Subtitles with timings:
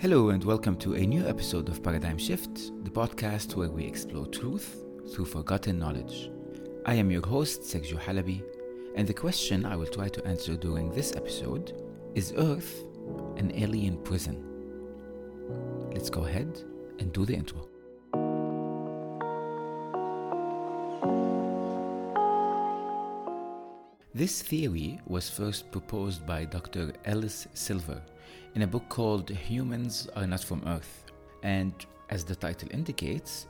[0.00, 4.26] Hello, and welcome to a new episode of Paradigm Shift, the podcast where we explore
[4.26, 6.30] truth through forgotten knowledge.
[6.86, 8.42] I am your host, Sergio Halabi,
[8.94, 11.82] and the question I will try to answer during this episode
[12.14, 12.82] is Earth
[13.36, 14.42] an alien prison?
[15.92, 16.62] Let's go ahead
[16.98, 17.69] and do the intro.
[24.20, 26.92] This theory was first proposed by Dr.
[27.06, 28.02] Ellis Silver
[28.54, 31.06] in a book called Humans Are Not From Earth.
[31.42, 31.72] And
[32.10, 33.46] as the title indicates,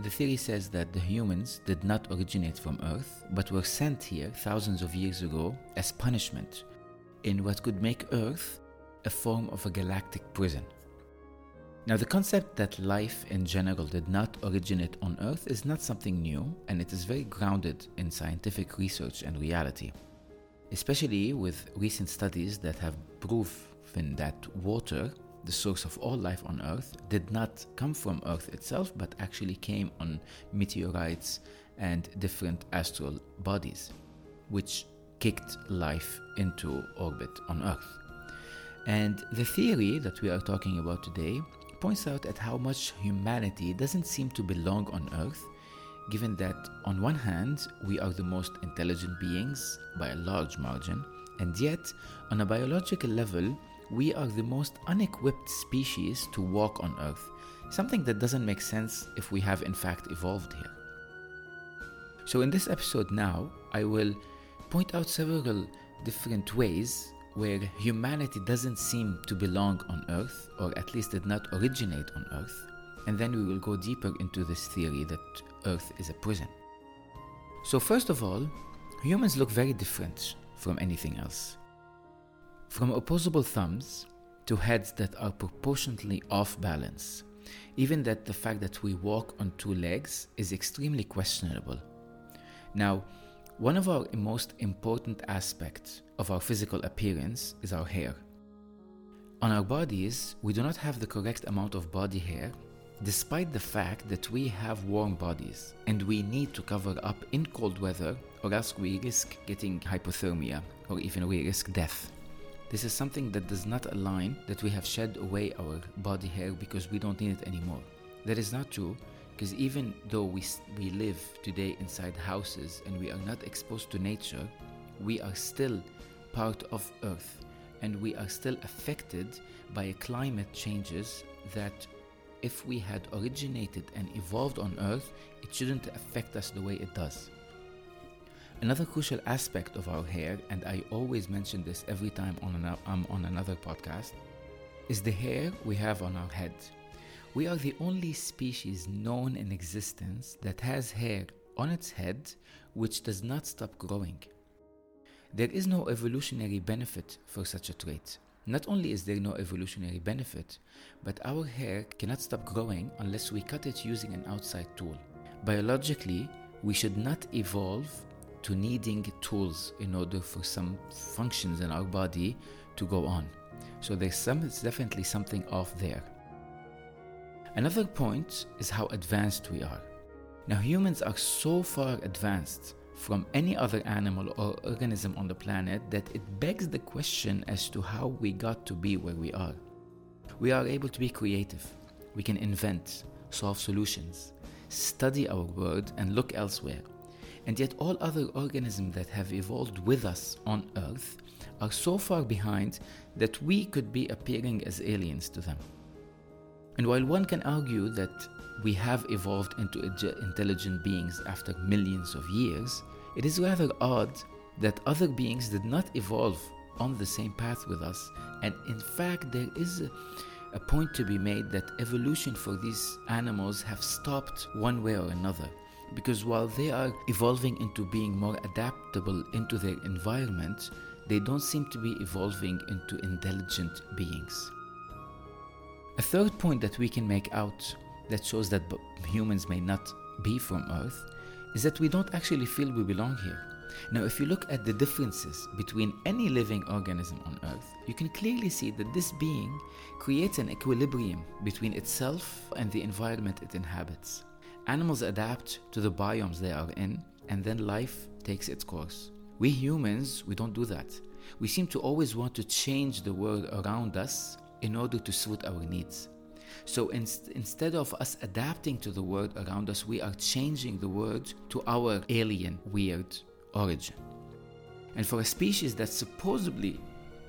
[0.00, 4.28] the theory says that the humans did not originate from Earth, but were sent here
[4.28, 6.64] thousands of years ago as punishment
[7.22, 8.60] in what could make Earth
[9.06, 10.66] a form of a galactic prison.
[11.86, 16.22] Now, the concept that life in general did not originate on Earth is not something
[16.22, 19.92] new, and it is very grounded in scientific research and reality,
[20.72, 25.12] especially with recent studies that have proven that water,
[25.44, 29.56] the source of all life on Earth, did not come from Earth itself, but actually
[29.56, 30.18] came on
[30.54, 31.40] meteorites
[31.76, 33.92] and different astral bodies,
[34.48, 34.86] which
[35.20, 37.98] kicked life into orbit on Earth.
[38.86, 41.40] And the theory that we are talking about today
[41.80, 45.44] points out at how much humanity doesn't seem to belong on Earth,
[46.10, 51.04] given that, on one hand, we are the most intelligent beings by a large margin,
[51.40, 51.92] and yet,
[52.30, 53.58] on a biological level,
[53.90, 57.30] we are the most unequipped species to walk on Earth,
[57.70, 60.70] something that doesn't make sense if we have in fact evolved here.
[62.26, 64.14] So, in this episode now, I will
[64.70, 65.66] point out several
[66.04, 71.48] different ways where humanity doesn't seem to belong on Earth, or at least did not
[71.52, 72.66] originate on Earth,
[73.06, 75.20] and then we will go deeper into this theory that
[75.66, 76.48] Earth is a prison.
[77.64, 78.48] So, first of all,
[79.02, 81.56] humans look very different from anything else.
[82.68, 84.06] From opposable thumbs
[84.46, 87.24] to heads that are proportionately off balance,
[87.76, 91.78] even that the fact that we walk on two legs is extremely questionable.
[92.74, 93.04] Now,
[93.58, 98.12] one of our most important aspects of our physical appearance is our hair.
[99.42, 102.50] On our bodies, we do not have the correct amount of body hair,
[103.04, 107.46] despite the fact that we have warm bodies and we need to cover up in
[107.46, 112.10] cold weather, or else we risk getting hypothermia or even we risk death.
[112.70, 116.50] This is something that does not align that we have shed away our body hair
[116.52, 117.80] because we don't need it anymore.
[118.24, 118.96] That is not true
[119.34, 120.44] because even though we,
[120.78, 124.46] we live today inside houses and we are not exposed to nature,
[125.00, 125.82] we are still
[126.32, 127.44] part of Earth
[127.82, 129.26] and we are still affected
[129.74, 131.86] by climate changes that
[132.42, 135.12] if we had originated and evolved on Earth,
[135.42, 137.30] it shouldn't affect us the way it does.
[138.60, 142.76] Another crucial aspect of our hair, and I always mention this every time on an,
[142.86, 144.12] I'm on another podcast,
[144.88, 146.54] is the hair we have on our head.
[147.34, 152.32] We are the only species known in existence that has hair on its head
[152.74, 154.18] which does not stop growing.
[155.32, 158.18] There is no evolutionary benefit for such a trait.
[158.46, 160.60] Not only is there no evolutionary benefit,
[161.02, 164.96] but our hair cannot stop growing unless we cut it using an outside tool.
[165.44, 166.28] Biologically,
[166.62, 167.90] we should not evolve
[168.42, 170.78] to needing tools in order for some
[171.16, 172.36] functions in our body
[172.76, 173.28] to go on.
[173.80, 176.02] So there's some it's definitely something off there.
[177.56, 179.80] Another point is how advanced we are.
[180.48, 185.80] Now humans are so far advanced from any other animal or organism on the planet
[185.90, 189.54] that it begs the question as to how we got to be where we are.
[190.40, 191.64] We are able to be creative.
[192.16, 194.32] We can invent, solve solutions,
[194.68, 196.82] study our world, and look elsewhere.
[197.46, 201.18] And yet, all other organisms that have evolved with us on Earth
[201.60, 202.80] are so far behind
[203.16, 205.58] that we could be appearing as aliens to them.
[206.78, 208.28] And while one can argue that
[208.62, 209.80] we have evolved into
[210.22, 212.82] intelligent beings after millions of years,
[213.16, 214.10] it is rather odd
[214.58, 216.40] that other beings did not evolve
[216.78, 218.10] on the same path with us.
[218.42, 219.90] And in fact, there is a,
[220.52, 225.10] a point to be made that evolution for these animals have stopped one way or
[225.10, 225.48] another
[225.94, 230.70] because while they are evolving into being more adaptable into their environment,
[231.06, 234.50] they don't seem to be evolving into intelligent beings.
[235.96, 237.74] A third point that we can make out
[238.10, 238.62] that shows that
[239.06, 239.92] humans may not
[240.22, 241.04] be from Earth
[241.54, 243.40] is that we don't actually feel we belong here.
[243.92, 248.08] Now, if you look at the differences between any living organism on Earth, you can
[248.08, 249.56] clearly see that this being
[250.00, 254.24] creates an equilibrium between itself and the environment it inhabits.
[254.66, 259.12] Animals adapt to the biomes they are in, and then life takes its course.
[259.38, 260.86] We humans, we don't do that.
[261.38, 265.44] We seem to always want to change the world around us in order to suit
[265.44, 266.08] our needs.
[266.64, 270.88] So in, instead of us adapting to the world around us, we are changing the
[270.88, 273.14] world to our alien, weird
[273.52, 273.96] origin.
[274.96, 276.80] And for a species that supposedly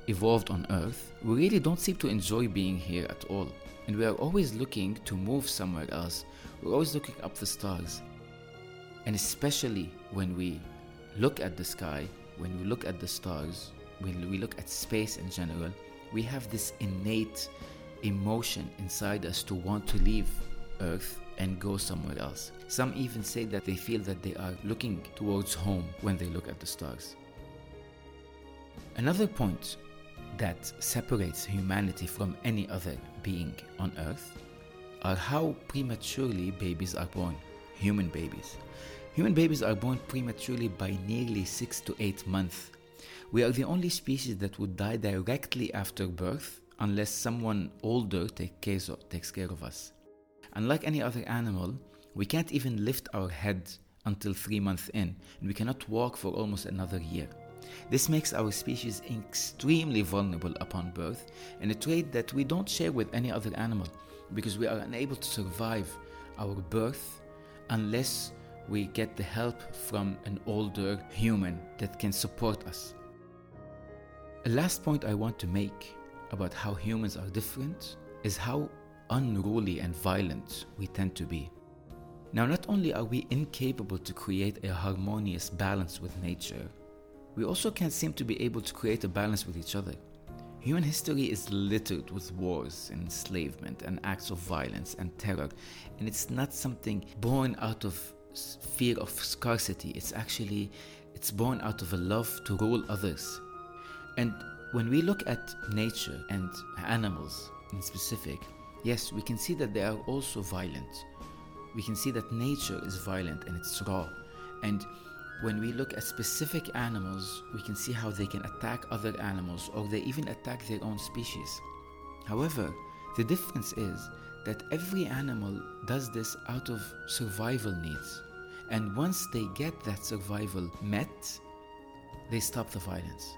[0.08, 3.50] evolved on Earth, we really don't seem to enjoy being here at all.
[3.88, 6.24] And we are always looking to move somewhere else.
[6.64, 8.02] We're always looking up the stars.
[9.06, 10.62] And especially when we
[11.18, 12.08] look at the sky,
[12.38, 15.72] when we look at the stars, when we look at space in general,
[16.16, 17.50] we have this innate
[18.04, 20.30] emotion inside us to want to leave
[20.80, 22.54] Earth and go somewhere else.
[22.70, 26.48] Some even say that they feel that they are looking towards home when they look
[26.48, 27.18] at the stars.
[28.96, 29.76] Another point
[30.38, 34.38] that separates humanity from any other being on Earth
[35.02, 37.36] are how prematurely babies are born,
[37.74, 38.56] human babies.
[39.16, 42.72] Human babies are born prematurely by nearly six to eight months.
[43.32, 49.32] We are the only species that would die directly after birth unless someone older takes
[49.32, 49.94] care of us.
[50.54, 51.76] Unlike any other animal,
[52.14, 53.70] we can't even lift our head
[54.06, 57.28] until three months in, and we cannot walk for almost another year.
[57.90, 62.92] This makes our species extremely vulnerable upon birth, and a trait that we don't share
[62.92, 63.88] with any other animal
[64.34, 65.90] because we are unable to survive
[66.38, 67.22] our birth
[67.70, 68.32] unless
[68.70, 72.94] we get the help from an older human that can support us.
[74.46, 75.96] A last point I want to make
[76.30, 78.70] about how humans are different is how
[79.10, 81.50] unruly and violent we tend to be.
[82.32, 86.70] Now, not only are we incapable to create a harmonious balance with nature,
[87.36, 89.96] we also can't seem to be able to create a balance with each other.
[90.60, 95.50] Human history is littered with wars and enslavement and acts of violence and terror,
[95.98, 98.00] and it's not something born out of
[98.76, 99.90] fear of scarcity.
[99.96, 100.70] It's actually
[101.16, 103.42] it's born out of a love to rule others.
[104.18, 104.34] And
[104.72, 106.50] when we look at nature and
[106.86, 108.40] animals in specific,
[108.84, 111.06] yes, we can see that they are also violent.
[111.76, 114.08] We can see that nature is violent and it's raw.
[114.64, 114.86] And
[115.42, 119.70] when we look at specific animals, we can see how they can attack other animals
[119.74, 121.62] or they even attack their own species.
[122.26, 122.74] However,
[123.18, 124.10] the difference is
[124.46, 128.22] that every animal does this out of survival needs.
[128.72, 131.40] And once they get that survival met,
[132.32, 133.36] they stop the violence.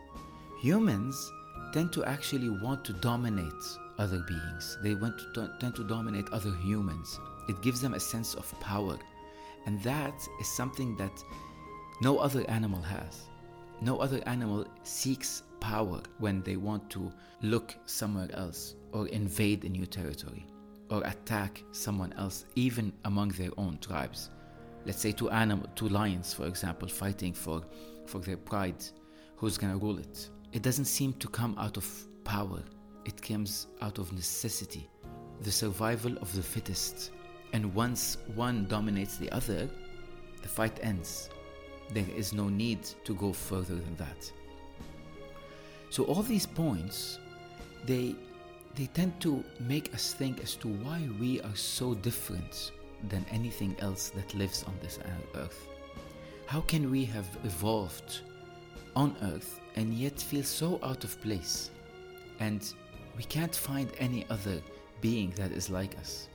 [0.59, 1.31] Humans
[1.71, 3.53] tend to actually want to dominate
[3.99, 7.19] other beings, they want to tend to dominate other humans.
[7.47, 8.97] It gives them a sense of power.
[9.65, 11.23] And that is something that
[12.01, 13.27] no other animal has.
[13.81, 17.11] No other animal seeks power when they want to
[17.41, 20.45] look somewhere else or invade a new territory
[20.89, 24.29] or attack someone else, even among their own tribes.
[24.85, 27.61] Let's say two animal, two lions, for example, fighting for,
[28.05, 28.83] for their pride.
[29.35, 30.29] Who's gonna rule it?
[30.51, 31.87] It doesn't seem to come out of
[32.23, 32.61] power.
[33.05, 34.89] It comes out of necessity,
[35.41, 37.11] the survival of the fittest.
[37.53, 39.69] And once one dominates the other,
[40.41, 41.29] the fight ends
[41.91, 44.31] there is no need to go further than that.
[45.89, 47.19] So all these points,
[47.85, 48.15] they
[48.75, 52.71] they tend to make us think as to why we are so different
[53.09, 54.99] than anything else that lives on this
[55.35, 55.67] earth.
[56.45, 58.21] How can we have evolved
[58.97, 61.71] on earth and yet feel so out of place?
[62.39, 62.61] And
[63.15, 64.61] we can't find any other
[64.99, 66.27] being that is like us.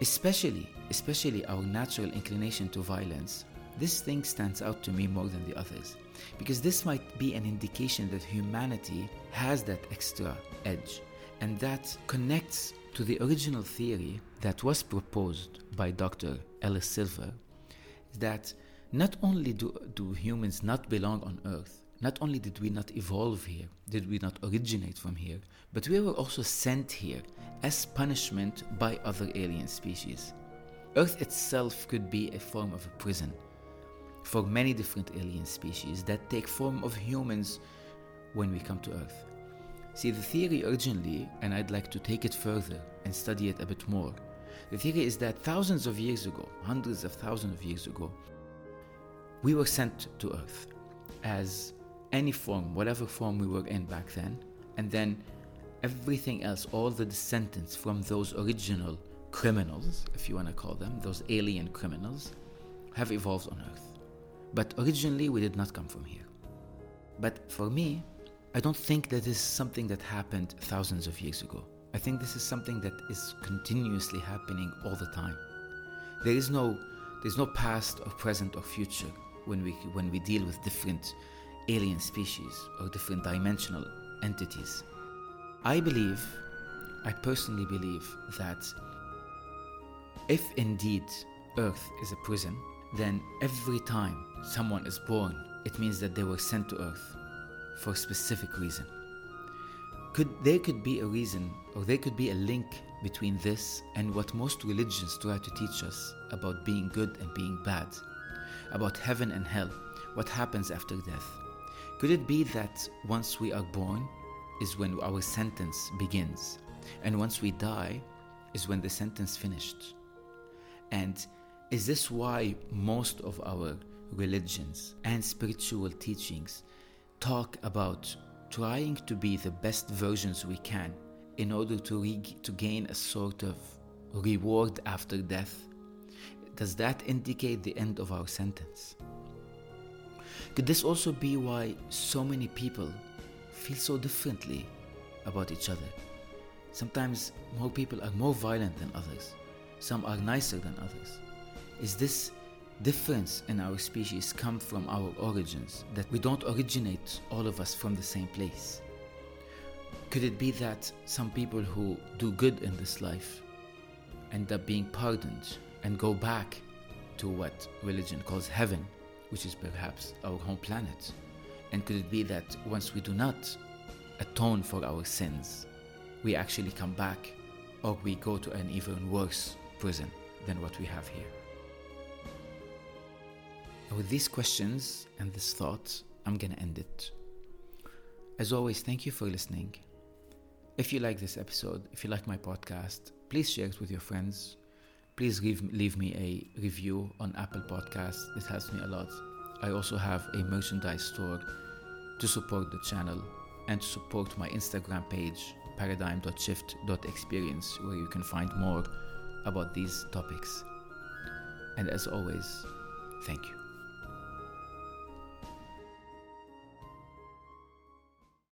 [0.00, 3.44] Especially, especially our natural inclination to violence
[3.78, 5.96] this thing stands out to me more than the others
[6.38, 11.00] because this might be an indication that humanity has that extra edge
[11.40, 16.38] and that connects to the original theory that was proposed by Dr.
[16.60, 17.32] Ellis Silver
[18.18, 18.52] that
[18.92, 23.44] not only do, do humans not belong on Earth, not only did we not evolve
[23.44, 25.38] here, did we not originate from here,
[25.72, 27.22] but we were also sent here
[27.62, 30.32] as punishment by other alien species.
[30.96, 33.32] Earth itself could be a form of a prison
[34.24, 37.60] for many different alien species that take form of humans
[38.34, 39.24] when we come to Earth.
[39.94, 43.66] See, the theory originally, and I'd like to take it further and study it a
[43.66, 44.14] bit more,
[44.70, 48.10] the theory is that thousands of years ago, hundreds of thousands of years ago,
[49.42, 50.66] we were sent to Earth
[51.24, 51.72] as
[52.12, 54.38] any form, whatever form we were in back then,
[54.76, 55.22] and then
[55.82, 58.98] everything else, all the descendants from those original
[59.30, 62.32] criminals, if you want to call them, those alien criminals,
[62.94, 63.92] have evolved on Earth.
[64.52, 66.24] But originally, we did not come from here.
[67.20, 68.02] But for me,
[68.54, 71.64] I don't think that this is something that happened thousands of years ago.
[71.94, 75.36] I think this is something that is continuously happening all the time.
[76.24, 76.76] There is no,
[77.22, 79.10] there's no past or present or future
[79.46, 81.14] when we, when we deal with different
[81.68, 83.84] alien species or different dimensional
[84.22, 84.82] entities.
[85.64, 86.24] I believe,
[87.04, 88.64] I personally believe that
[90.28, 91.04] if indeed
[91.58, 92.56] Earth is a prison,
[92.96, 97.16] then every time someone is born, it means that they were sent to Earth
[97.80, 98.86] for a specific reason.
[100.12, 102.66] Could there could be a reason, or there could be a link
[103.02, 107.58] between this and what most religions try to teach us about being good and being
[107.64, 107.88] bad,
[108.72, 109.70] about heaven and hell,
[110.14, 111.28] what happens after death.
[111.98, 114.08] Could it be that once we are born
[114.60, 116.58] is when our sentence begins,
[117.02, 118.00] and once we die
[118.54, 119.94] is when the sentence finished?
[120.90, 121.24] And
[121.70, 123.76] is this why most of our
[124.12, 126.64] religions and spiritual teachings
[127.20, 128.14] talk about
[128.50, 130.92] trying to be the best versions we can
[131.36, 133.56] in order to, re- to gain a sort of
[134.12, 135.69] reward after death?
[136.60, 138.96] Does that indicate the end of our sentence?
[140.54, 142.92] Could this also be why so many people
[143.50, 144.66] feel so differently
[145.24, 145.88] about each other?
[146.72, 149.34] Sometimes more people are more violent than others,
[149.78, 151.18] some are nicer than others.
[151.80, 152.30] Is this
[152.82, 157.74] difference in our species come from our origins, that we don't originate all of us
[157.74, 158.82] from the same place?
[160.10, 163.40] Could it be that some people who do good in this life
[164.30, 166.60] end up being pardoned and go back
[167.18, 168.86] to what religion calls heaven,
[169.30, 171.12] which is perhaps our home planet?
[171.72, 173.56] And could it be that once we do not
[174.18, 175.66] atone for our sins,
[176.24, 177.32] we actually come back
[177.82, 180.10] or we go to an even worse prison
[180.46, 181.24] than what we have here?
[183.96, 187.10] With these questions and this thought, I'm gonna end it.
[188.38, 189.74] As always, thank you for listening.
[190.78, 194.00] If you like this episode, if you like my podcast, please share it with your
[194.00, 194.56] friends.
[195.20, 199.10] Please leave, leave me a review on Apple Podcasts, it helps me a lot.
[199.60, 201.38] I also have a merchandise store
[202.18, 203.22] to support the channel
[203.68, 208.82] and to support my Instagram page, paradigm.shift.experience, where you can find more
[209.44, 210.64] about these topics.
[211.76, 212.64] And as always,
[213.26, 213.59] thank you.